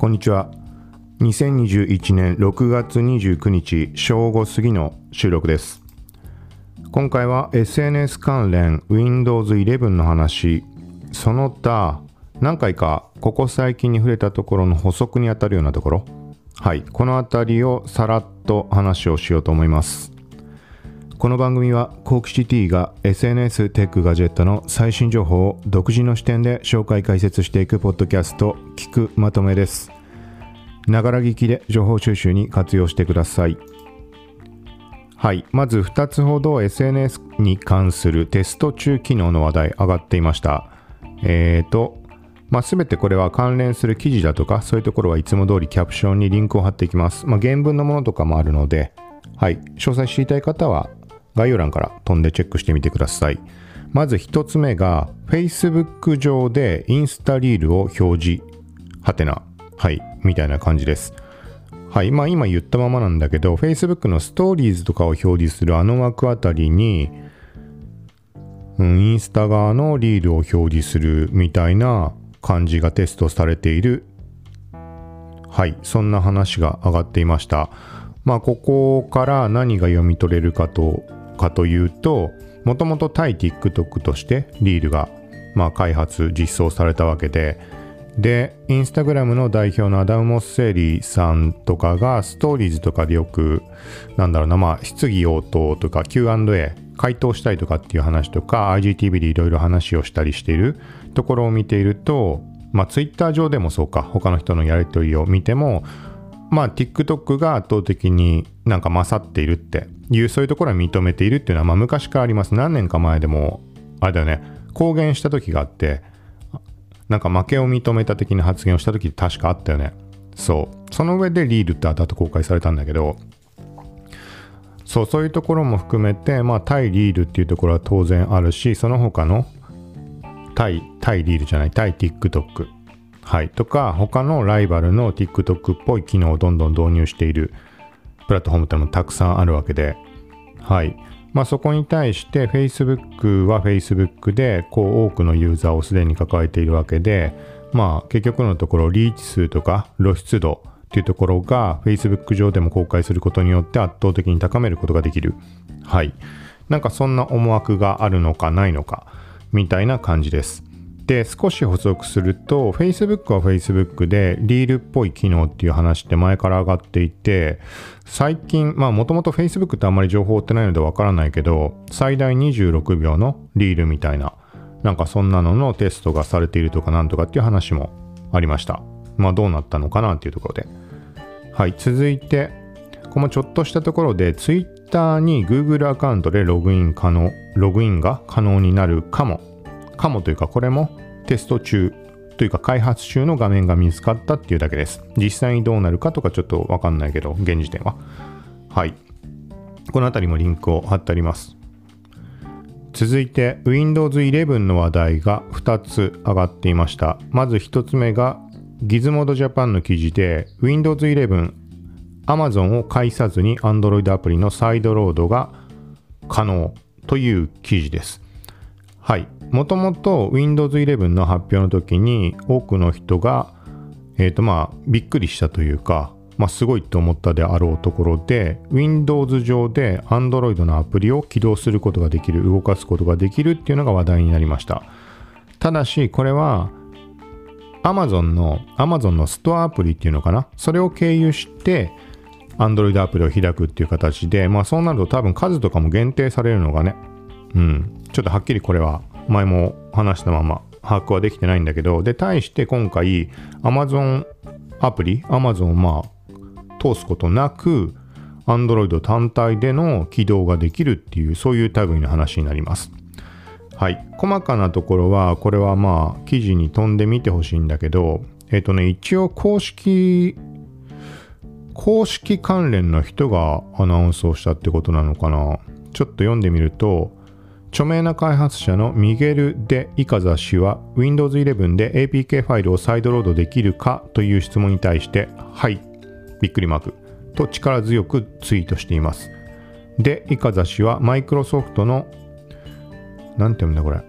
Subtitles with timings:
[0.00, 0.50] こんにちは。
[1.20, 5.82] 2021年6月29日正午過ぎの収録です。
[6.90, 10.64] 今回は SNS 関連 Windows 11の話。
[11.12, 12.00] その他
[12.40, 16.04] 何回かここ最近に触れたところの補足にあたるようなところ。
[16.54, 16.80] はい。
[16.80, 20.12] この辺りをさらっと話をしようと思います。
[21.20, 29.92] この番組はコークシティが SNS テックガジェットの最新情報を独自の視点で紹介解説していくポッドキャスト聞くまとめです。
[30.88, 33.58] ながら聞きで情報収集に活用してください。
[35.14, 35.44] はい。
[35.52, 40.70] まず2つほど SNS に関するテスト中機能の話題上がっていました。
[41.22, 41.98] えーと
[42.48, 48.94] まあ、全てこれは関連する記事だとかそういうところはいつも通りキャプションにリンクを貼っていきます、まあ、原文のものとかもあるので
[49.36, 49.58] はい。
[49.76, 50.88] 詳細知りたい方は
[51.34, 53.38] 概要欄から飛んでチェックしてみてください。
[53.92, 58.42] まず1つ目が Facebook 上でインスタリールを表示、
[59.02, 59.42] はてな、
[59.76, 61.14] はい、みたいな感じです。
[61.90, 67.10] はい、まあ今言ったままなんだけど Facebook のストーリーズとかを表示するあの枠あたりに、
[68.78, 74.04] うん、インスタ側のリールを表示するみたいな感じがテストされている
[75.48, 77.70] はいそんな話が上がっていました
[78.24, 81.02] まあここから何が読み取れるかと
[81.40, 82.32] かというと
[82.64, 85.08] もともと対 TikTok としてリールが、
[85.54, 87.58] まあ、開発実装されたわけで
[88.18, 93.62] でインスタグラムの代表のアダム・モッセーリーさんとかがストーリーズとかでよく
[94.18, 100.78] なんだろうなまあ質疑応答とか Q&A 回答したいとかっていう話とか IGTV でいろいろ話をしたりしている
[101.14, 105.84] ところを見ているとまあ Twitter 上でもそうか他の人のやり取りを見ても
[106.50, 112.54] まあ TikTok が圧倒的になんか勝っているっていうそういうところは認めているっていうのはまあ昔からあります。
[112.54, 113.60] 何年か前でも
[114.00, 114.42] あれだよね
[114.74, 116.02] 公言した時があって
[117.08, 119.92] なんか負けを認めた的な発言をした時確かあったよね。
[120.34, 120.80] そう。
[120.94, 123.16] その上でリールって後々公開されたんだけど
[124.84, 129.46] そうそういうところも含めてまあ対リールっていうところは当然あるしその他の
[130.54, 132.66] 対対リールじゃない対 TikTok
[133.22, 137.52] はい、とか他のライバルの TikTok っぽい機能をどんどん導入している
[138.26, 139.96] プラットフォームってのもたくさんあるわけで、
[140.60, 140.96] はい
[141.32, 147.32] まあ、そこに対して Facebook は Facebook でこう多くのユーザーをすでに抱えているわけで、
[147.72, 155.34] まあ、結局のところリーチ数とか露出度っていうところが Facebook 上でも公開することによって圧倒的に高めることができる。
[155.84, 156.12] はい。
[156.68, 159.06] なんかそんな思惑があるのかないのか
[159.52, 160.64] みたいな感じです。
[161.10, 167.58] で少し補足すると Facebook は Facebook でリールっぽい機能っていう話って前から上がっていて
[168.04, 174.34] 最近まあもともと Facebook ってあんまり情報追ってないのでわからないけど最大26秒のリールみたいな
[174.84, 177.90] なんかそんなののテストがされているとかなんとかっていう話も
[178.32, 178.80] ありました。
[179.16, 180.68] まあどうなったのかなっていうところで。
[181.52, 182.50] はい続いて
[183.10, 189.49] このちょっとしたところで Twitter に Google アカウントでログイン可能ログインが可能になるかも。
[190.00, 191.92] かもというかこれもテスト中
[192.38, 195.04] というか開発中の画面が見つかったっていうだけです。
[195.16, 197.96] 実際にどうなるかとかちょっとわかんないけど、現時点は。
[198.70, 198.94] はい。
[199.92, 201.54] この辺りもリンクを貼ってあります。
[202.94, 207.18] 続いて Windows 11の話題が2つ上がっていました。
[207.28, 208.40] まず1つ目が
[208.82, 211.52] Gizmodo Japan の記事で Windows 11
[212.24, 215.52] Amazon を介さずに Android アプリのサイドロードが
[216.28, 216.72] 可能
[217.06, 218.29] という記事です。
[219.00, 219.28] はい。
[219.50, 223.52] もともと Windows 11の発表の時に多くの人が、
[224.18, 234.82] えっ、ー、とまあ、びっくりしたというか、まあ、すごいと思ったであろうところで Windows 上で Android のアプリを起動することができる動かすことができるっていうのが話題になりました
[235.58, 236.70] ただしこれは
[237.82, 240.46] Amazon の Amazon のストアアプリっていうのかな？
[240.56, 241.92] それを経由して
[242.56, 246.94] Android アプリを開くっていう形でまあそうなると多分数とかも限定されるのがね
[247.54, 253.30] うんちょっとはっきりこれは前も話したまま把握はできてないんだけど、で、対して今回
[253.62, 254.26] Amazon
[254.80, 257.94] アプリ、Amazon をまあ通すことなく、
[258.46, 262.90] Android 単体での起動ができるっていう、そういう類の話になります。
[263.76, 264.06] はい。
[264.18, 270.36] 細かなところは、これはまあ、記事に飛んでみてほしいんだけど、えっ、とね、一応公式、
[271.74, 275.58] 公式関連の人がアナウンスをしたってことなのかな。
[275.92, 277.16] ちょっと読んでみると、
[277.70, 285.80] 著名な開発者のミゲル・デ・イカザ氏は Windows 11で APK ファイルをサイドロードできるかという質問に対してはい、
[286.40, 286.94] びっくりマーク
[287.36, 289.30] と力強くツイートしています。
[289.98, 292.06] で、イカザ氏はマイクロソフトの
[293.38, 294.02] なんて読うんだこれ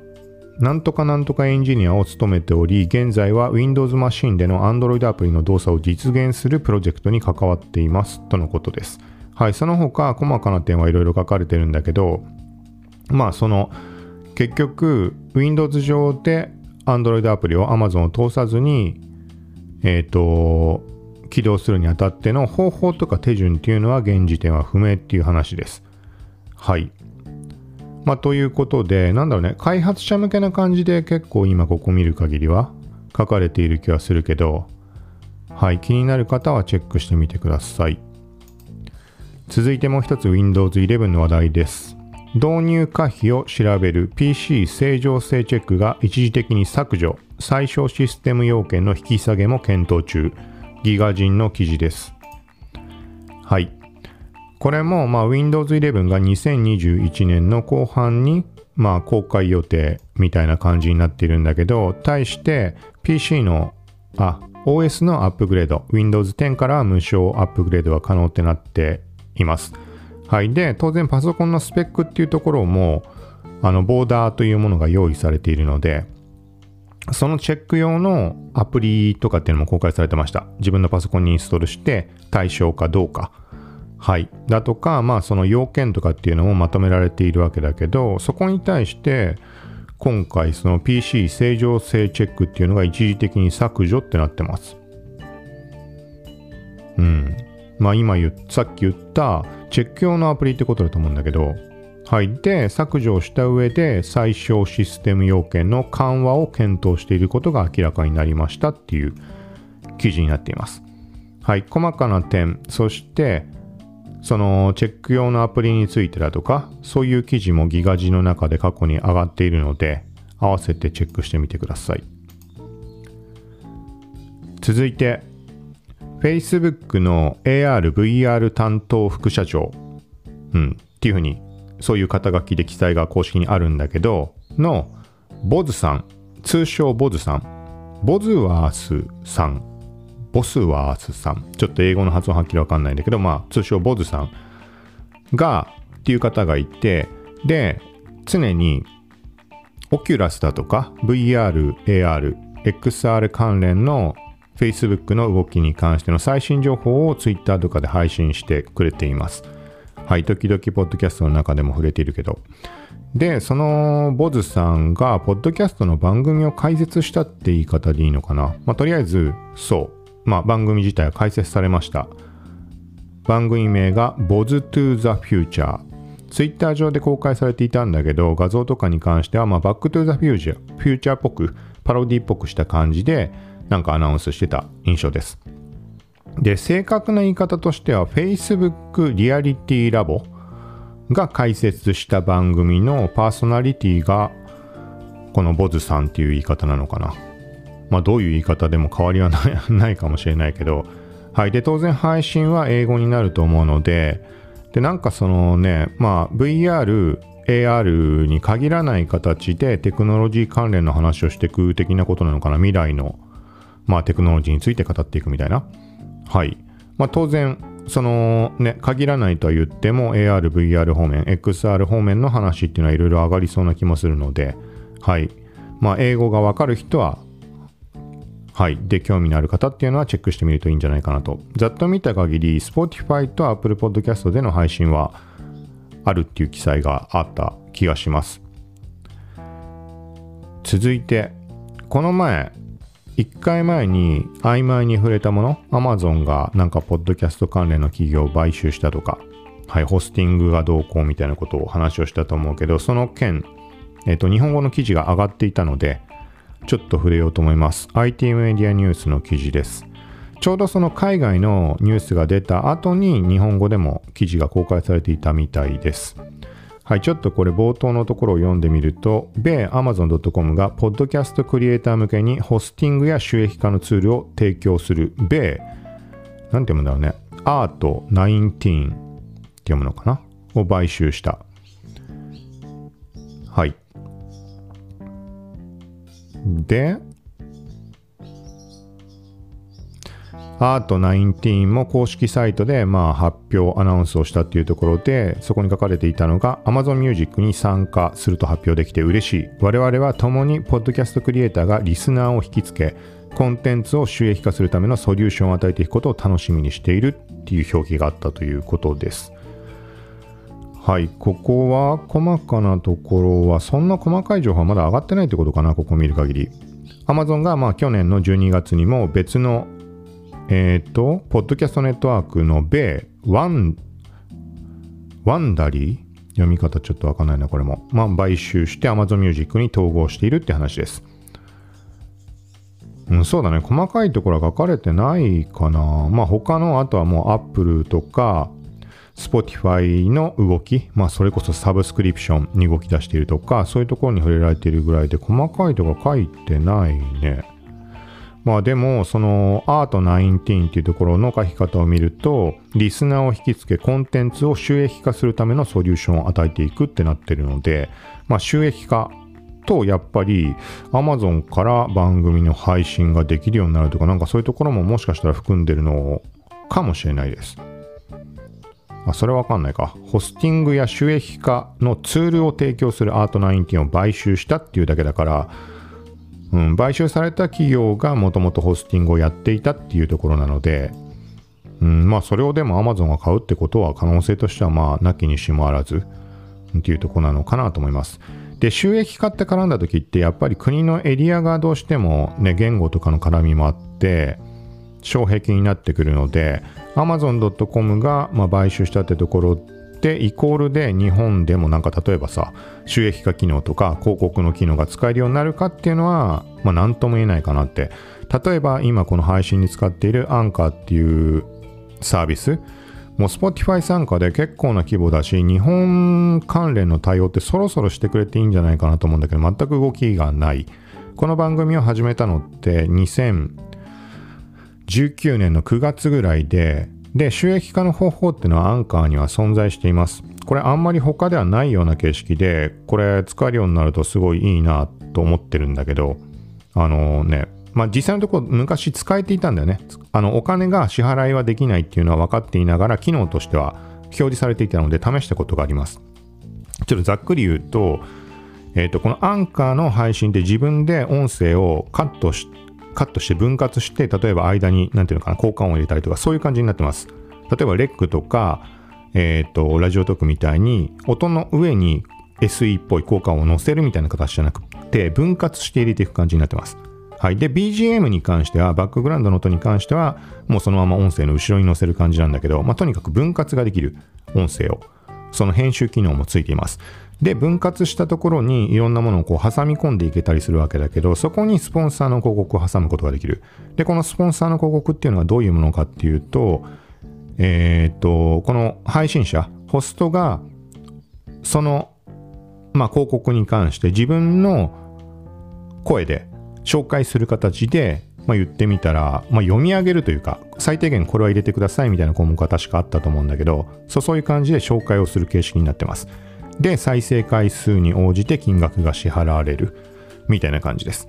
[0.60, 9.00] なんとかなんとかエンジニアを務めており、現在は Windows マシンでの Android アプリの動作を実現するプロジェクトに関わっていますとのことです。
[9.34, 12.24] はい、その他細かな点はいろいろ書かれてるんだけど、
[13.12, 13.72] まあその
[14.36, 16.52] 結局 Windows 上で
[16.86, 19.00] Android アプリを Amazon を通さずに
[19.84, 20.84] えっ、ー、と
[21.32, 25.84] 起動するにあたっての方法とか手順っていうのは現時点は不明っていう話です。
[26.56, 26.92] はい。
[28.04, 32.72] まあ、ということで、なんだろうね、開発者向けな感じで結構今ここ見る限りは
[33.16, 34.68] 書かれている気はするけど、
[35.50, 38.00] はい、気になる方はチェックしてみてください。
[39.48, 42.01] 続いてもう一つ Windows 11の話題です。
[42.34, 50.32] 導入可否を調べる PC 正常性チェックが一時的に削除、最小システム要件の引き下げも検討中、
[50.84, 52.14] ギガ人の記事です。
[53.44, 53.70] はい。
[54.60, 58.46] これも、まあ、Windows 11が2021年の後半に、
[58.76, 63.74] まあ、公開予定みたいな感じになっているんだけど、対して PC の、
[64.18, 69.02] あ、OS のアップグレード、Windows 10から無償アップグレードが可能ってなって
[69.36, 69.74] います。
[70.32, 70.54] はい。
[70.54, 73.04] で、当然パソコンのスペックっていうところも、
[73.62, 76.06] あの、ボーダーというものが用意されているので、
[77.12, 80.46] そのチェック用のアプリとかっていうのも公開されてました。
[80.60, 83.34] 自分のパソコンにインストールして対象かどうか。
[83.98, 84.30] はい。
[84.48, 89.36] だとか、まあその要件とかっていうのもまとめられているわけだけど、そこに対して、
[89.98, 94.78] 今回その PC 正常性チェックっていうのが一時的に削除ってなってます。
[96.98, 97.36] うん。
[97.82, 101.56] まあ今言さっき言ったチェック用のアプリってことだと思うんだけど、
[102.06, 102.34] はい。
[102.42, 109.16] で、削除をした上で最小システム要件の緩和を検討していることが明らかになりましたっていう
[109.98, 110.84] 記事になっています。
[111.42, 111.66] はい。
[111.68, 113.46] 細かな点、そして
[114.22, 120.04] そのチェック用のアプリについてだとか、そういう記事もギガジの中で過去に上がっているので、
[120.38, 122.04] 合わせてチェックしてみてください。
[124.62, 125.31] 続いて、
[126.22, 129.72] Facebook の AR、VR 担当副社長、
[130.54, 131.42] うん、っていうふうに、
[131.80, 134.92] そういう肩書きで記載が公式にあるんだけど、の、
[135.44, 136.06] ボズさん、
[136.44, 139.64] 通称ボズさん、ボズワースさん。
[140.32, 141.52] ボスワースさん。
[141.58, 144.32] ちょっと英語の発音はっきりわかんないんだけど、まあ、通称ボズさん。
[145.34, 147.10] が、っていう方がいて、
[147.46, 147.82] で、
[148.26, 148.84] 常に、
[149.90, 154.16] オキュラスだとか、VR、AR、XR 関連の
[154.58, 159.44] Facebook の動きに関しての最新情報を Twitter とかで配信してくれています。
[160.06, 162.40] はい、時々ポッドキャストの中でも触れているけど。
[163.16, 168.56] で、そのボズさんが、ポッドキャストの番組を開設したって言い方でいいのかな。
[168.66, 169.92] まあ、とりあえず、そ
[170.26, 170.30] う。
[170.30, 172.08] まあ、番組自体は開設されました。
[173.24, 175.80] 番組名が Boz to the Future。
[176.30, 183.32] ツイッター上で公開されていたんだけど、画像とかに関しては、まあ、バックトゥザフューチャー、フューチャーっぽく、パロディっぽくした感じで、
[183.72, 185.40] なんかアナウンスしてた印象です。
[186.40, 190.24] で、正確な言い方としては、Facebook リアリティラボ
[191.10, 194.32] が開設した番組のパーソナリティが、
[195.34, 197.14] このボズさんっていう言い方なのかな。
[197.90, 199.30] まあ、どういう言い方でも変わりは
[199.70, 200.86] ないかもしれないけど、
[201.34, 201.52] はい。
[201.52, 204.22] で、当然配信は英語になると思うので、
[204.74, 212.58] で、なんかそのね、まあ、VR、AR に限らない形でテクノロジー関連の話をしていく的なことなのかな。
[212.58, 213.18] 未来の、
[213.86, 215.64] まあ、テクノロジーについて語っていくみたいな。
[216.28, 216.58] はい。
[216.98, 217.58] まあ、当然、
[217.88, 224.56] そのね、限らないとは言っても AR、VR 方面、XR 方面の話っていうのはいろいろ上がりそうな気もするので、
[225.02, 225.30] はい。
[225.80, 227.18] まあ、英語がわかる人は
[228.54, 228.78] はい。
[228.80, 231.40] で、興味のある方っていうのはチェックしてみるといいんじゃないかなと。
[231.56, 235.14] ざっと見た限り、Spotify と Apple Podcast での配信は
[236.04, 238.42] あるっていう記載があった気がします。
[240.64, 241.32] 続いて、
[241.88, 242.52] この前、
[243.18, 249.20] 1回前に曖昧に触れたもの、Amazon がなんかポッドキャスト関連の企業を買収したとか、
[249.68, 253.44] はい、ホスティングがどうこうみたいなことを話をしたと思うけど、その件、
[254.08, 256.02] えっ、と、日本語の記事が上がっていたので、
[256.68, 257.88] ちょっと触れようと思います。
[257.94, 259.86] IT メディアニュースの記事です。
[260.40, 266.16] ちょうどその海外のニュースが出た後に日本語でも記事が公開されていたみたいです。
[266.92, 275.62] はい、ちょっとこれ冒頭のところを読んでみると、米 Amazon.com がポッドキャストクリエイター向けにホスティングや収益化のツールを提供する米、
[276.52, 277.14] なんて読むんだろうね、
[277.46, 280.22] アート19って読むのかな？
[280.54, 281.40] を買収した。
[283.50, 283.74] はい。
[286.46, 286.98] で、
[290.64, 299.50] アート19も公式サイトでまあ発表アナウンスをしたっていうところでそこに書かれていたのが Amazon Music に参加すると発表できて嬉しい。
[299.60, 302.96] 我々は共にポッドキャストクリエイターがリスナーを引きつけ
[303.34, 309.34] コンテンツを収益化するためのソリューションを与えていくことを楽しみにしているっていう表記があったということです。
[310.84, 316.50] はいここは細かなところはそんな細かい情報はまだ上がってないってことかなここ見る限り。
[317.08, 319.68] Amazon がまあ去年の12月にも別の
[320.54, 323.78] えっ、ー、と、ポッドキャストネットワークの米、ワン、
[325.24, 326.32] ワンダリー？
[326.32, 327.88] 読み方ちょっとわかんないな、これも。
[327.92, 331.06] まあ、買収して Amazon Music に統合しているって話です。
[333.10, 333.60] うん、そうだね。
[333.60, 336.10] 細かいところは書かれてないかな。
[336.10, 338.52] まあ、他の、あとはもう Apple とか、
[339.16, 347.46] Spotify の動き、まあ、それこそサブスクリプションに動き出しているとか、そういうところに触れられているぐらいで、細かいところ書いてないね。
[348.44, 357.90] まあでも、そのアート19っていうところの書き方を見ると、リスナーを引きつけ、コンテンツを収益化するためのソリューションを与えていくってなってるので、
[358.28, 359.12] まあ収益化
[359.66, 360.56] とやっぱり
[360.92, 366.22] Amazon から番組の配信ができるようになるとか、なんかそういうところももしかしたら含んでるの
[366.70, 367.58] かもしれないです。
[369.06, 369.96] あ、それわかんないか。
[370.08, 375.50] ホスティングや収益化のツールを提供するアート19を買収したっていうだけだから、
[376.52, 380.92] うん、買収された企業がもともとホスティングをやっていたっていうところなので、
[381.82, 386.04] うん、まあそれをでも Amazon が買うってことは可能性としてはまあなきにしもあらず
[386.78, 388.20] っていうところなのかなと思います。
[388.60, 394.38] で、収益化って絡んだ時ってやっぱり国のエリアがどうしてもね、言語とかの絡みもあって、
[395.04, 396.62] 障壁になってくるので、
[396.96, 399.60] Amazon.com がま買収したってところ
[400.02, 402.54] でイコールで日本でもなんか例えばさ
[402.86, 407.92] 収益化機能とか広告の機能が使えるようになるかっていうのはまあ何とも言えないかなって。
[408.32, 411.44] 例えば今この配信に使っているアンカーっていう
[412.00, 412.60] サービス。
[413.18, 420.66] もう Spotify 参加で結構な規模だし日本関連の対応ってそろそろしてくれていいんじゃないかなと思うんだけど全く動きがない。
[421.18, 430.24] この番組を始めたのって2019年の9月ぐらいでで、収益化の方法っていうのはアンカーには存在しています。
[430.46, 436.18] これあんまり他ではないような形式で、これ使えるようになるとすごいいいなと思ってるんだけど、
[436.74, 439.80] あのね、まあ実際のところ昔使えていたんだよね。
[440.12, 443.76] あのお金が支払いはできないっていうのは分かっていながら、機能としては
[444.06, 446.02] 表示されていたので試したことがあります。
[446.88, 448.00] ちょっとざっくり言うと、
[448.74, 452.61] えっ、ー、と、このアンカーの配信で自分で音声をカットして、
[452.94, 457.08] カットして分割して、例えば間に、なんていうのかな、交換音を入れたりとか、そういう感じになってます。
[457.50, 458.62] 例えば、レックとか、
[459.14, 462.04] えっ、ー、と、ラジオトークみたいに、音の上に
[462.42, 466.78] SE っぽい効果を載せるみたいな形じゃなくて、分割して入れていく感じになってます。
[467.20, 467.38] はい。
[467.38, 470.18] で、BGM に関しては、バックグラウンドの音に関しては、
[470.48, 473.96] もうそのまま音声の後ろに載せる感じなんだけど、まあ、とにかく分割ができる
[474.34, 474.80] 音声を、
[475.32, 476.80] その編集機能もついています。
[477.22, 483.44] で、分割したところにいろんなものをこう挟み込んでいけたりするわけだけど、そこにスポンサーの広告を挟むことができる。
[483.76, 486.66] で、このスポンサーの広告っていうのはどういうものかっていうと、
[487.38, 490.42] えっ、と、この配信者、ホストが、
[491.44, 491.92] その、
[492.74, 494.72] まあ、広告に関して自分の
[495.84, 496.28] 声で
[496.64, 506.08] 紹介する形で、まあ、言ってみたら、まあ、読み上げるというか、最低限これは入れてくださいみたいな項目が確かあったと思うんだけど、そうそういう感じで紹介をする形式になってます。
[506.60, 509.76] で、再生回数に応じて金額が支払われる
[510.28, 511.08] みたいな感じです。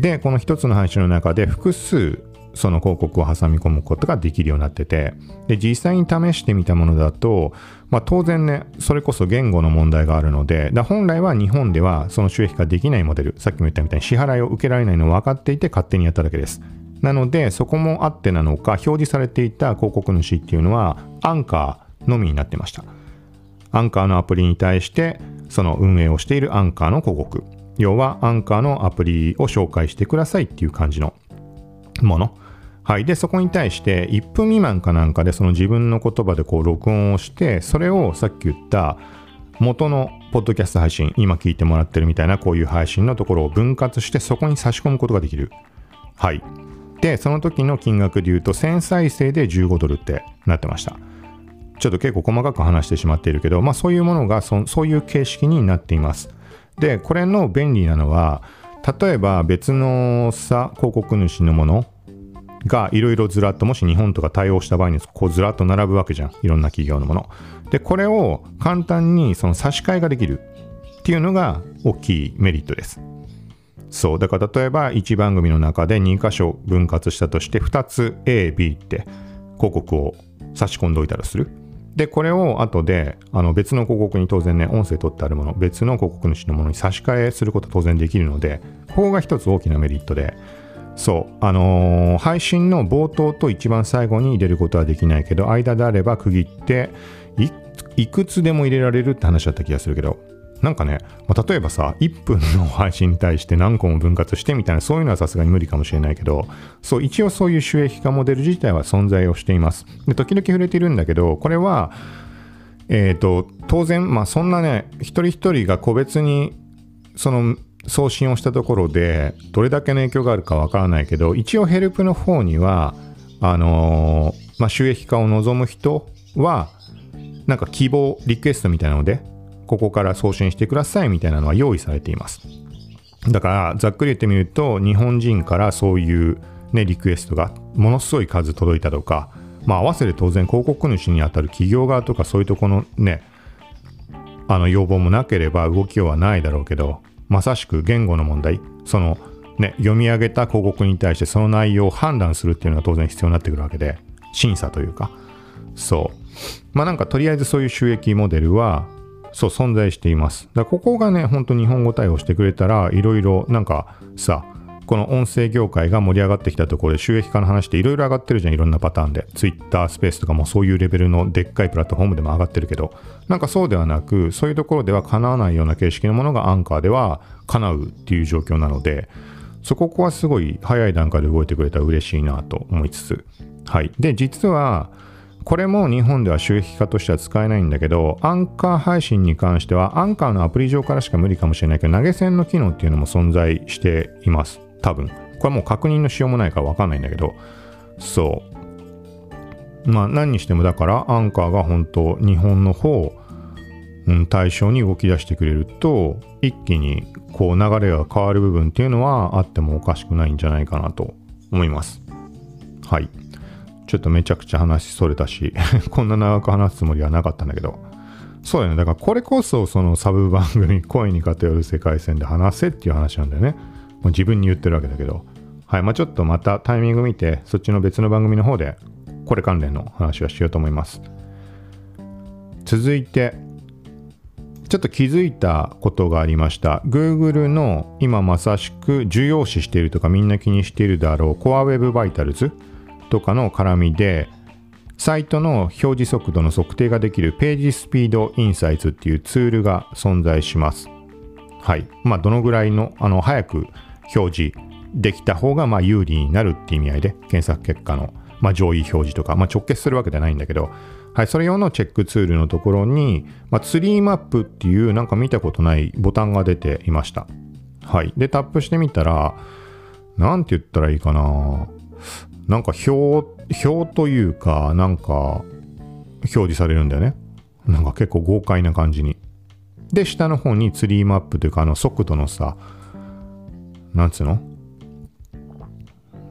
[0.00, 2.22] で、この一つの配信の中で複数
[2.56, 5.14] その広告を挟み込むことができるようになってて、
[5.46, 7.52] で、実際に試してみたものだと、
[7.90, 16.60] まあ当然ね、それこそ言語の問題があるので、だ本来は日本ではその収益化できないモデル、さっきも言ったみたいに支払いを受けられないのを分かっていて勝手にやっただけです。
[17.00, 22.84] なので、そこもあってなのか、表示されていた広告主っていうのは、アンカーのみになってました。
[23.76, 27.44] アンカーのアプリに対してその運営をしているアンカーの広告
[27.78, 31.12] 要はアンカーのアプリを紹介してくださいっていう感じの
[32.00, 32.38] もの
[32.86, 33.04] はい。
[33.04, 38.96] で、そこに対して1分未満かなんかでその自分の言葉でこう録音をして、それをさっき言った
[39.58, 45.50] 元のポッドキャスト配信、今聞いてもらってるみたいなこういう配信のところを分割してそこに差し込むことができる。
[46.14, 46.40] はい。
[47.00, 50.96] で、その時の金額で言うと1000再生で15ドルってなってました。
[51.80, 56.28] ちょっと結構細かく話してしまっているけど、まあそういうものがそそういう形式になっています。
[56.78, 58.42] で、これの便利なのは、
[59.00, 61.84] 例えば別のさ、広告主のもの
[62.66, 66.32] がいろいろずらっと、もし日本とか対応した場合にこうずらっと並ぶわけじゃん。
[66.42, 67.28] いろんな企業のもの。
[67.70, 70.40] で、これを簡単にその差し替えができる
[71.00, 73.00] っていうのが大きいメリットです。
[73.90, 79.06] そうだから例えば1番組の中で2箇所分割したとして2つ AB って
[79.56, 80.14] 広告を
[80.54, 81.48] 差し込んでおいたらする
[81.94, 90.36] でこれを後であの別の広告に当然ね音声取ってあるもの別の広告主のものに差し替えすること当然できるのでここが一つ大きなメリットで
[90.96, 91.34] そう。
[91.40, 96.90] あのー配信の冒頭と一番最後に入れることはできないけど間であれば区切って
[97.38, 97.50] い
[97.96, 100.18] いくつでも入れられるって話だった気がするけど。
[100.62, 100.98] なんかね、
[101.28, 106.48] まあ例えばさ1分の配信に対して何個も分割してみたいなそういうのはさすがに無理かもしれないけど
[106.80, 109.84] そう一応そういう収益化モデル自体は存在をしています。
[110.08, 111.92] で時々触れているんだけどこれは
[112.88, 116.56] えっ、と当然まあそんなね一人一人が個別に
[117.16, 122.94] その送信をしたところでどれだけの影響があるかわからないけど一応ヘルプの方には
[123.40, 126.70] あのーまあ、収益化を望む人は
[127.46, 129.20] なんか希望リクエストみたいなので
[129.66, 132.40] ここから送信してくださいみたいなのは用意されています。
[133.28, 136.38] だからざっくり言ってみると日本人からそういう
[136.72, 139.30] ねリクエストがものすごい数届いたとか
[139.64, 143.22] まあ合わせて当然広告主にあたる企業側とかそういうとこのね
[144.46, 148.60] あの要望もなければ動きようはないだろうけどまさしく言語の問題。
[148.84, 149.18] その
[149.58, 153.98] ね読み上げた広告に対してその内容を判断するっていうのが当然必要になってくるわけで
[154.32, 155.10] 審査というか。
[155.74, 156.16] そう。
[156.72, 158.86] まあなんかとりあえずそういう収益モデルは
[159.32, 160.48] そう存在しています。
[160.54, 164.44] だからここがねほんと日本語対応してくれたらいろいろなんかさ
[164.86, 169.26] この音声業界が盛り上がってきたところで収益化の話っていろいろ上がってるじゃんいろんなパターンで。
[169.34, 172.94] Twitter スペースとかもそういうレベルのでっかいプラットフォームでも上がってるけど。
[173.28, 179.08] なんかそうではなくそういうところでは叶わないような形式のものがアンカーでは叶うっていう状況なので
[179.62, 183.24] そこはすごい早い段階で動いてくれたら嬉しいなと思いつつ。
[183.64, 183.90] はい。
[183.98, 184.90] で実は
[185.46, 194.65] これも日本では収益化としては使えないんだけど、アンカー配信に関しては、アンカーのアプリ上からしか無理かもしれないけど、投げ銭の機能っていうのも存在しています。
[194.82, 195.08] 多分。
[195.08, 197.34] これはもう確認のしようもないからわかんないんだけど、
[197.98, 198.42] そ
[199.86, 199.90] う。
[199.90, 203.12] まあ何にしてもだから、アンカーが本当日本の方、
[204.06, 211.14] うん、対象に動き出してくれると、一気にこう流れが変わる部分っていうのはあってもおかしくないんじゃないかなと
[211.50, 212.02] 思います。
[212.86, 213.08] はい。
[213.86, 215.52] ちょっとめちゃくちゃ話それたし、
[215.90, 217.78] こんな長く話すつもりはなかったんだけど、
[218.42, 218.76] そうだよね。
[218.76, 223.54] だからこれこそそのサブ番組、声に偏る世界線で話せっていう話なんだよね。
[224.06, 225.26] もう自分に言ってるわけだけど。
[225.66, 225.82] はい。
[225.82, 228.76] まあちょっとまたタイミング見て、そっちの別の番組の方で、
[229.24, 231.02] これ関連の話はしようと思います。
[232.64, 233.34] 続いて、
[234.68, 236.82] ちょっと気づいたことがありました。
[236.86, 242.52] Google の今まさしく重要視しているとかみんな気にしているだろう Core Web Vitals
[243.10, 244.28] とかの絡みで
[244.98, 250.88] サイトの表示速度の測定ができるページスピードインサイツっていうツールが存在します。
[251.66, 251.88] はい。
[252.04, 253.66] まあ、どのぐらいの、あの、早く
[254.14, 254.58] 表示
[254.94, 260.70] できた方が、まあ、有利になるっていう意味合いで、検索結果の、まあ、上位表示とか、まあ、直結するわけじゃないんだけど、
[261.14, 267.26] はい、それ用のチェックツールのところに、まあ、ツリーマップっていうなんか見たことないボタンが出ていました。
[267.82, 268.12] はい。
[268.16, 269.34] で、タップしてみたら、
[270.16, 271.68] なんて言ったらいいかな
[272.48, 273.26] なんか表、
[273.66, 275.42] 表というか、なんか、
[276.20, 277.14] 表示されるんだよね。
[277.66, 279.16] なんか結構豪快な感じに。
[279.92, 282.56] で、下の方にツリーマップというか、あの速度のさ、
[283.96, 284.38] なんつうの？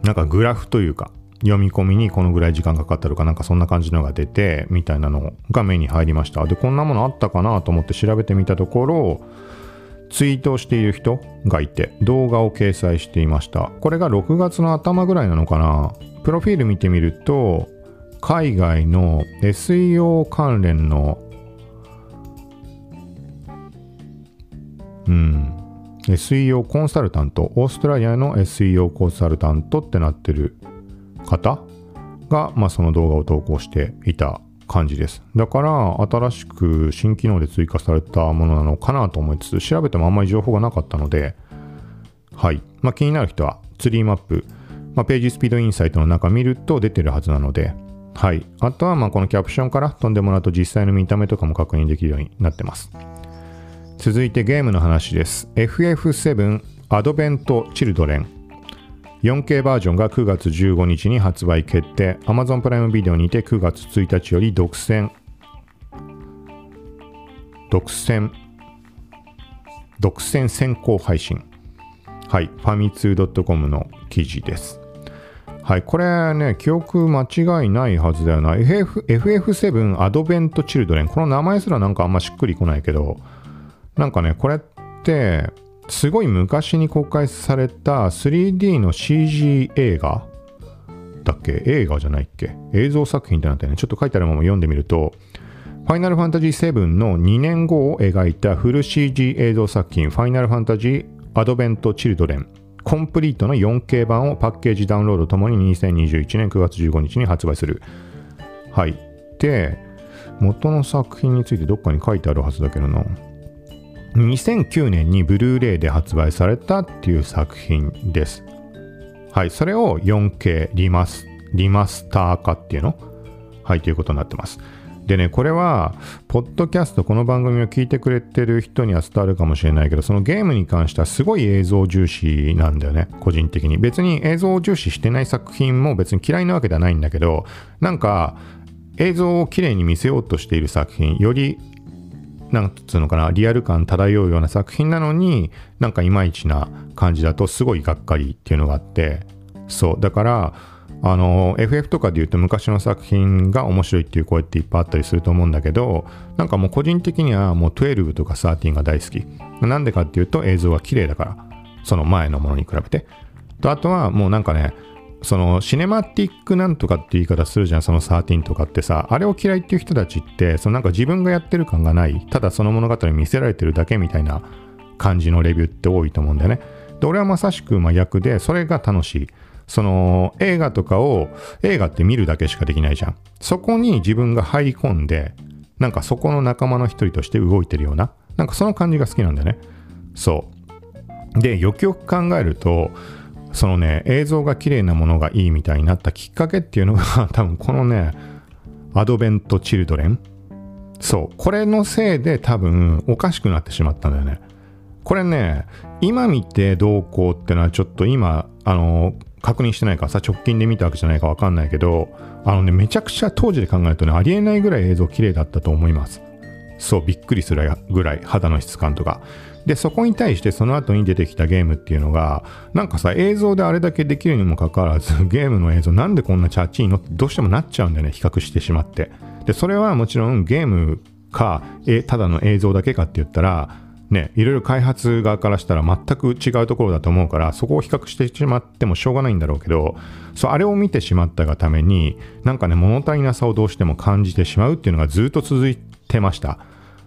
[0.04, 6.46] なんかグラフというか、読み込みにこのぐらい時間かかったとか、なんかそんな感じのが出て、みたいなのが目に入りました。
[6.46, 9.22] で、こんなものあったかなと思って調べてみたところ、
[10.12, 13.72] ツイートをしている人がいて動画を掲載していました。
[13.82, 15.94] これが6月の頭ぐらいなのかな。
[16.24, 17.68] プロフィール見てみると
[18.22, 21.18] 海外の SEO 関連の
[25.08, 25.55] うん。
[26.08, 30.56] SEO コンサルタントオーストラリアの SEO コンサルタントってなってる
[31.26, 31.60] 方
[32.30, 35.24] が、まあ、その動画を投稿していた感じです。
[35.36, 41.36] だから、新しく新機能で追加されたものなのかなと思いつつ、調べてもあんまり情報がなかったので、
[42.36, 42.62] はい。
[42.82, 44.46] まあ、気になる人は、ツリーマップ、
[44.94, 47.74] まあ、ページスピードインサイトの中見ると出てるはずなので、
[48.14, 48.46] はい。
[48.62, 52.92] あとは、まあ、このキャプションから飛んでもらうと実際の見た目とかも確認できるようになってます。
[53.98, 55.50] 続いてゲームの話です。
[55.56, 58.28] FF7 アドベント・チルドレン
[59.24, 62.20] 4K バージョンが9月15日に発売決定。
[62.26, 65.10] Amazon プライムビデオにて9月1日より独占。
[67.72, 68.30] 独占。
[70.00, 71.44] 独占先行配信。
[72.30, 72.46] はい。
[72.46, 74.80] ファミツー .com の記事です。
[75.64, 75.82] はい。
[75.82, 78.56] これね記憶間違いないはずだよな。
[78.56, 83.18] FF FF7 アドベント・チルドレンこの名前すらなんかあんましっくりこないけど。
[83.98, 84.60] なんかねこれっ
[85.04, 85.50] て
[85.88, 90.26] すごい昔に公開された 3D の CG 映画？
[91.24, 91.64] だっけ？
[91.66, 92.56] 映画じゃないっけ？
[92.74, 95.14] 映像作品ってなってね、ちょっと書いてあるまま読んでみると、
[95.86, 101.06] ファイナルファンタジー7の2年後を描いたフル CG 映像作品、ファイナルファンタジー
[101.40, 102.48] アドベント・チルドレン、
[102.84, 107.82] コンプリートの 4K 版をパッケージダウンロードともに2021年9月15日に発売する。
[108.72, 108.98] はい。
[109.40, 109.78] で、
[110.40, 113.04] 元の作品についてどっかに書いてあるはずだけどな。
[114.16, 118.44] 2009年にブルーレイで発売されたっていう作品です。
[119.32, 122.98] はい、それを 4K リマスリマスター化っていうの？
[123.64, 124.60] はい、ということになってます。
[125.06, 125.94] でね、これは、
[126.28, 133.78] ポッドキャスト、この番組を聞いてくれてる人には伝わるかもしれないけど、そのゲームに関してはすごい映像重視なんだよね、個人的に。
[133.78, 137.46] 別に映像を重視してない作品も別に嫌いなわけではないんだけど、
[137.82, 138.36] なんか、
[138.98, 141.60] 映像をきれいに見せようとしている作品、より
[142.56, 149.20] なんつうのかな、リアル感漂うような作品なのに、なんかいまいちな感じだとすごいがっかりっていうのがあって、
[149.68, 150.00] そう。
[150.00, 150.54] だから、
[151.04, 156.06] あの、FF とかで言うと昔の作品が面白いっていう声っていっぱいあったりすると思うんだけど、
[156.38, 159.26] なんかもう個人的にはもう12とか13が大好き。
[159.62, 161.38] なんでかっていうと映像が綺麗だから。
[161.84, 163.06] その前のものに比べて。
[163.62, 164.74] と、あとはもうなんかね、
[165.26, 174.42] そのシネマティックなんとかって言い方するじゃん、その13とかってさ、あれを嫌いっていう人たちって、そのなんか自分がやってる感がない、ただその物語に見せられてるだけみたいな
[174.98, 176.62] 感じのレビューって多いと思うんだよね。
[177.00, 179.28] で、俺はまさしく真逆で、それが楽しい。
[179.68, 181.28] その映画とかを、
[181.64, 183.16] 映画って見るだけしかできないじゃん。
[183.42, 185.34] そこに自分が入り込んで、
[185.80, 189.58] なんかそこの仲間の一人として動いてるような、なんかその感じが好きなんだよね。
[190.14, 190.50] そ
[191.36, 191.40] う。
[191.40, 192.92] で、よくよく考えると、
[193.56, 198.12] そのね、映像が綺麗なものがいいみたいになったきっかけっていうのが 多分このね、
[198.94, 200.20] アドベント・チルドレン。
[201.00, 201.36] そう。
[201.38, 204.42] これのせいで多分おかしくなってしまったんだよね。
[205.06, 205.66] これね、
[206.02, 212.10] 今見てどうこうってのはちょっと今、あの、確認してないからさ、直近で見たわけじゃないかわかんないけど、
[212.44, 216.22] あのね、めちゃくちゃ当時で考えるとね、ありえないぐらい映像綺麗だったと思います。
[216.78, 219.22] そう、びっくりするぐらい肌の質感とか。
[219.66, 229.12] で、そこに対してその後に出てきたゲームっていうのが、なんかさ、映像であれだけできるにもかかわらず、ゲームの映像なんでこんなチャッチいのってどうしてもなっちゃうんだよね、比較してしまって。
[229.46, 231.00] で、それはもちろんゲーム
[231.32, 233.70] か、え、ただの映像だけかって言ったら、
[234.10, 239.96] ね、いろいろ開発側からしたら全く違うところだと思うから、そこを比較してしまってもしょうがないんだろうけど、
[240.36, 246.60] そう、あれを見てしまったがために、なんかね、物足りなさをどうしても感じてしまうっていうのがずっと続いてました。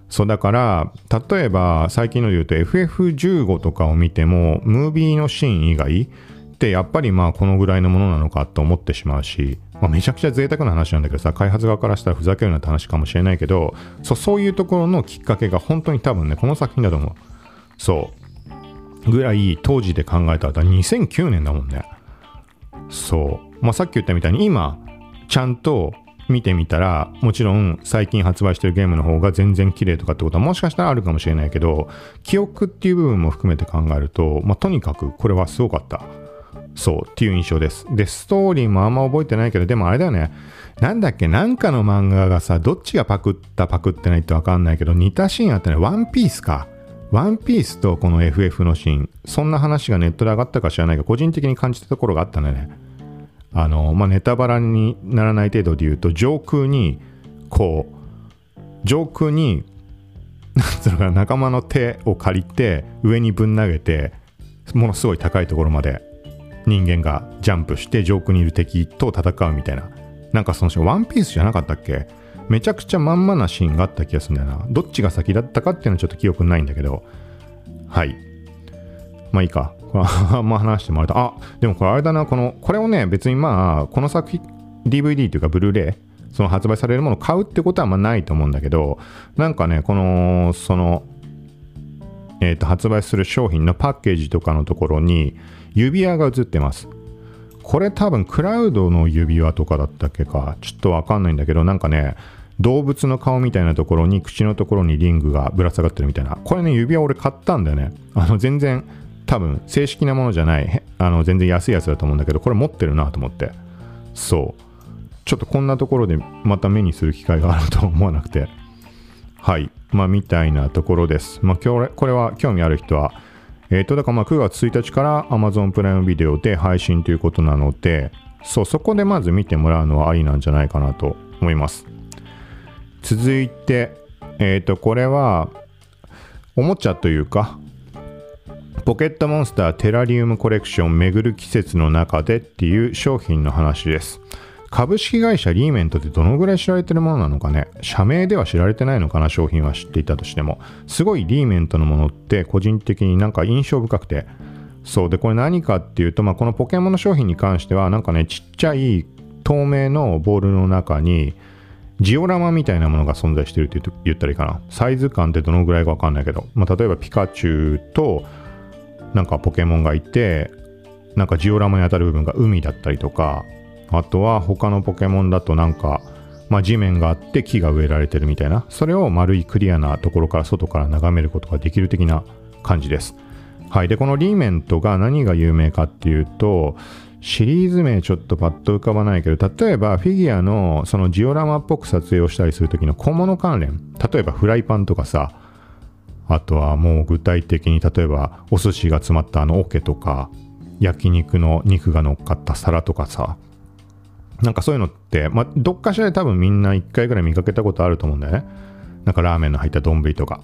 [0.09, 0.93] そうだから
[1.31, 6.07] 例えば最近ので言うと FF15 とかを見てもムービーのシーン以外っ
[6.59, 17.13] てやっぱりまあこのぐらいのものなのかと思ってしまうし、まあ、めちゃくちゃ贅沢な話なんだけどさ開発側からしたらふざけるなって話かもしれないけどそうそういうところのきっかけが本当に多分ねこの作品だと思う。
[17.79, 18.11] そ
[19.07, 19.11] う。
[19.11, 21.85] ぐらい当時で考えたら2009年だもんね。
[22.91, 23.65] そう。
[23.65, 24.79] まあさっき言ったみたいに今
[25.29, 25.95] ちゃんと
[26.29, 31.89] 見てみたら、もちろん最近発売してるゲームの方が全然綺麗とかってことはもしかしたらあるかもしれないけど、
[32.23, 36.03] 記憶っていう部分も含めて考えると、まあ、とにかくこれはすごかった。
[36.75, 37.87] そうっていう印象です。
[37.95, 40.31] で、ストーリーもあんま覚えてないけど、でもあれだよね。
[40.81, 45.77] なんだっけ、なんかの漫画がさ、どっちがパクったパクってないってわかんないけど、似たシーンあったね。
[45.77, 46.69] ワンピースか。
[47.11, 52.88] ワンピースとこの FF のシーン、そんな話がネットで上がったか知らないけど、個人的に感じたところがあったんだよね。
[53.53, 56.99] あの、まあ、ネタバラにならない程度で言うと、上空に、
[57.49, 57.87] こ
[58.57, 59.65] う、上空に、
[60.55, 64.13] なんつうのかな、仲間の手を借りて、上にぶん投げて、
[64.75, 66.03] ものすごい高いところまで
[66.67, 69.89] 人間がジャンプして上空にいる敵と戦うみたいな。
[70.33, 72.07] なんかそのシーンワンピースじゃなかったっけ？
[72.51, 74.67] めちゃくちゃまんまなシーンがあった気がするんだよな。
[74.69, 77.03] どっちが先だったかっていうのはちょっと記憶ないんだけど。
[77.89, 78.15] はい。
[79.33, 79.73] まあいいか。
[79.95, 84.41] あんま話してもらうと、あ、でもこれあれだな、この、これをね、別にまあ、この作品、
[84.87, 88.99] DVD というか、ブルーレイ、その発売されるものを買うってことはまあないと思うんだけど、
[89.37, 91.03] なんかね、この、その、
[92.41, 95.37] えっ、ー、と、発売する商品のパッケージとかのところに、
[95.75, 96.89] 指輪が映ってます。
[97.63, 102.17] これ多分、クラウドの指輪とかだったっけか、ちょっとわかんないんだけど、なんかね、
[102.61, 106.39] 動物の顔みたいなところに口のところにリングがぶら下がってるみたいな。
[106.43, 107.93] これね、指輪俺買ったんだよね。
[108.15, 108.85] あの、全然
[109.29, 113.53] 多分正式なものじゃないあの全然安いやつだと思うんだけどこれ持ってるなと思って。
[114.15, 114.63] そう。
[115.27, 118.49] ちょっとこんなところでまた目にする機会があると思わなくて。
[119.37, 119.71] はい。
[119.93, 121.41] まあみたいなところです。
[121.43, 123.13] まあ今日これは興味ある人は。
[123.69, 128.11] えっ、ー、とだからまあ9月1日から Amazon プライムビデオで配信ということなので
[128.43, 131.85] そうそこでまず見てもらうのはありなんじゃないかなと思います。
[133.03, 133.93] 続いて
[134.39, 135.51] えっ、ー、とこれは
[136.57, 137.59] おもちゃというか
[138.85, 144.21] ポケットモンスターテラリウムコレクション巡る季節の中でっていう商品の話です。
[144.71, 147.69] 株式会社リーメントってどのぐらい知られてるものなのかね。
[147.81, 150.61] 社名では知られてないのかな商品は知っていたとしても。
[150.87, 154.27] すごいリーメントのものって個人的になんか印象深くて。
[154.85, 159.05] そうでこれ何かっていうと、まあ、このポケモンの商品に関してはなんかねちっちゃい
[159.45, 161.35] 透明のボールの中に
[162.01, 164.61] ジオラマみたいなものが存在してるって言ったらいいかな。
[164.71, 168.25] サイズ感ってどのぐらいかわかんないけど、まあ、例えばピカチュウと
[169.15, 170.51] なんかポケモンがいて
[171.17, 173.45] なんかジオラマに当たる部分が海だったりとか
[173.91, 176.01] あとは他のポケモンだとなんか、
[176.49, 182.25] まあ、地面があって木が植えられてるみたいなそれを丸いクリアなところから外から眺めることができる的な
[182.63, 183.15] 感じです。
[183.71, 183.89] はい。
[183.89, 186.77] でこのリーメントが何が有名かっていうと
[187.21, 193.81] シリーズ名ちょっとパッと浮かばないけど例えばフィギュアのそのジオラマっぽく撮影をしたりする時の小物関連
[194.13, 195.33] 例えばフライパンとかさ
[196.29, 200.31] あとはもう具体的に例えばお寿司が詰まったあの桶とか
[200.79, 203.37] 焼肉の肉が乗っかった皿とかさ
[204.43, 208.45] なんかそういうのって、まあ、どっかしらで多分みんな1回ぐらい見かけたことあると思うんだよね。
[209.05, 210.43] なんかラーメンの入った丼とか。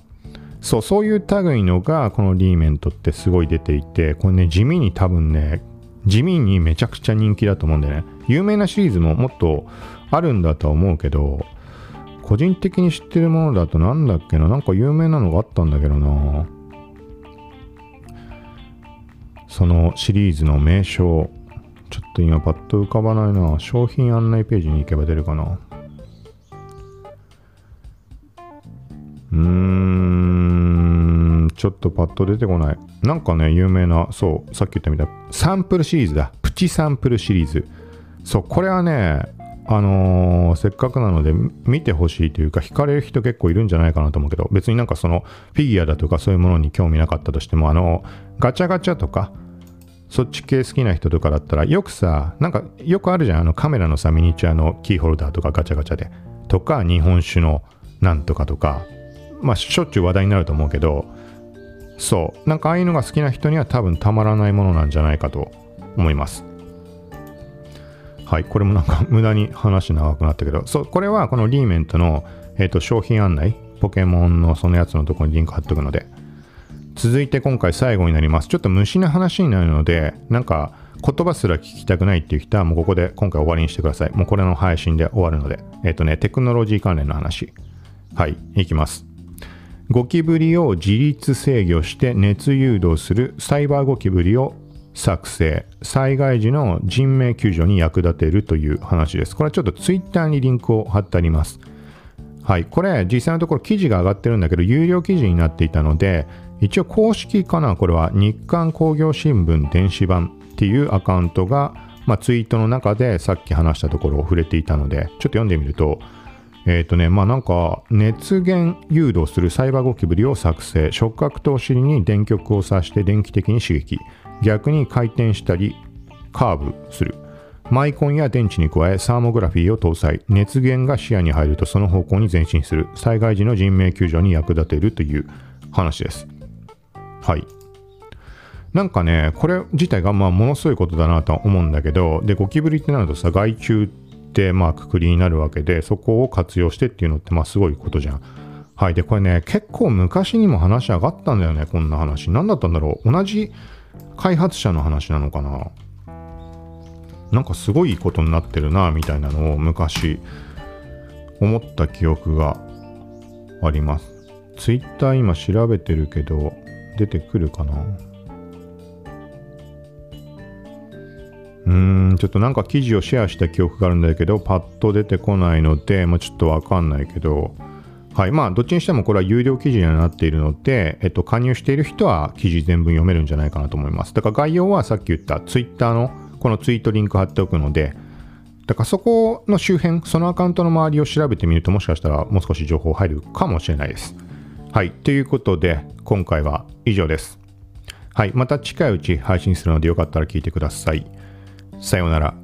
[0.60, 5.62] そう、そういう類のが、このリーメントってすごい出ていて、これね、地味に多分ね、
[6.06, 8.04] 地味にめちゃくちゃ人気だと思うんだよね。
[8.26, 9.66] 有名なシリーズももっと
[10.10, 11.44] あるんだとは思うけど、
[12.24, 16.46] 個人的に知ってるものだとなんだっけな、なんか有名なのがあったんだけどな。
[19.46, 21.30] そのシリーズの名称。
[21.90, 23.58] ちょっと今パッと浮かばないな。
[23.60, 25.58] 商品案内ページに行けば出るかな。
[29.32, 29.40] うー
[31.44, 32.78] ん、ちょっとパッと出てこない。
[33.02, 36.32] なんかね、有名な、そう、さっき言ったみたいサンプルシリーズだ。
[36.40, 37.68] プチサンプルシリーズ。
[38.24, 39.20] そう、これはね、
[39.66, 45.24] あのー、せっかくなので見てほしいというか、惹かれる人結構いるんじゃないかなと思うけど、別になんかその
[45.54, 48.04] フィギュアだとかそういうものに興味なかったとしても、あの
[48.38, 49.32] ガチャガチャとか、
[50.10, 56.10] そっち系好きな人とかだったらよくさなんかよくあるじゃんあのカメラのさミニチュアのキーホルダーとかガチャガチャで。
[56.46, 57.62] とか日本酒の
[58.00, 58.86] なんとかとか。
[59.40, 61.04] まあしょっちゅう話題になると思うけど
[61.98, 62.48] そう。
[62.48, 65.50] なんかああいうのが好きな人には多分たまらないものなんじゃないかと
[65.96, 66.44] 思います。
[68.34, 72.24] はいこれもなんか 無駄に話長くなったけどそうこれはこのリーメントの、
[72.58, 76.06] えーと商品案内ポケモンのそのやつのところにリンク貼っとくので
[76.94, 78.48] 続いて今回最後になります。
[78.48, 84.10] ちょっと虫の話になるので、なんか言葉すら聞きたくないっていう人はもうここで今回終わりにしてください。
[84.12, 85.58] もうこれの配信で終わるので。
[85.84, 87.52] えっ、ー、とね、テクノロジー関連の話。
[88.14, 89.04] はい、いきます。
[89.90, 94.54] ゴキブリを自律制御して熱誘導するサイバーゴキブリを
[94.94, 99.36] 作成災害時の人命救助に役立てるという話です。
[99.36, 101.58] これはちょっとツイッターにリンクを貼ってあります。
[102.42, 102.64] はい。
[102.64, 106.26] これ実際のところ記事が上がってるんだけど有料記事になっていたので
[106.60, 111.74] 一応公式かなこれは日刊工業新聞電子版っていうアカウントが、
[112.06, 115.98] まあ、ツイートの中でさっき話したところを触れていたのでちょっと読んでみると
[116.66, 120.90] えっ、ー、とねまあなんか熱源誘導するサイバーゴキブリを作成。
[120.92, 123.98] 触覚とお尻に電極を刺して電気的に刺激。
[124.42, 125.74] 逆に回転したり
[126.32, 127.14] カーブする
[127.70, 135.26] マイコンや電池に加えサーモグラフィーを搭載熱源が視野に入るとその方向に前進する災害時の人命救助に役立てるという
[135.72, 136.26] 話です
[137.24, 137.46] はい。
[138.74, 148.22] なんかね、これ自体がまあものすごいことだなとは思うんだけど、で、ゴキブリってなるとさ、害虫ってまあくくりになるわけで、そこを活用してっていうのってまあすごいことじゃん。
[148.74, 148.94] はい。
[148.94, 152.30] で、これね、結構昔にも話上がったんだよね、こんな話。
[152.30, 153.10] 何だったんだろう。
[153.10, 153.52] 同じ
[154.16, 155.70] 開発者の話なのかな？
[157.32, 160.20] なんかすごいことになってるな、みたいなのを昔
[161.40, 162.60] 思った記憶が
[163.62, 164.12] あります。
[164.56, 166.52] ツイッター今調べてるけど、
[166.96, 167.74] 出てくるかな？
[171.66, 177.54] うーん、ちょっとなんか記事をシェアした記憶があるんだけど、パッと出てこないので、まあ、ちょっとわかんないけど、
[178.14, 178.32] はい。
[178.32, 184.14] まあ、どっちにしてもこれは有料記事にはなっているので、えっと、加入している人は記事全文読めるんじゃないかなと思います。
[184.14, 187.96] だから概要はさっき言ったツイッターのこのツイートリンク貼っておくので、
[188.66, 194.14] だからそこの周辺、そのアカウントの周りを調べてみるともしかしたらもう少し情報入るかもしれないです。
[194.72, 194.92] はい。
[194.92, 197.40] ということで、今回は以上です。
[198.14, 198.32] はい。
[198.32, 201.04] また近いうち配信するのでよかったら聞いてください。
[201.80, 202.43] さようなら。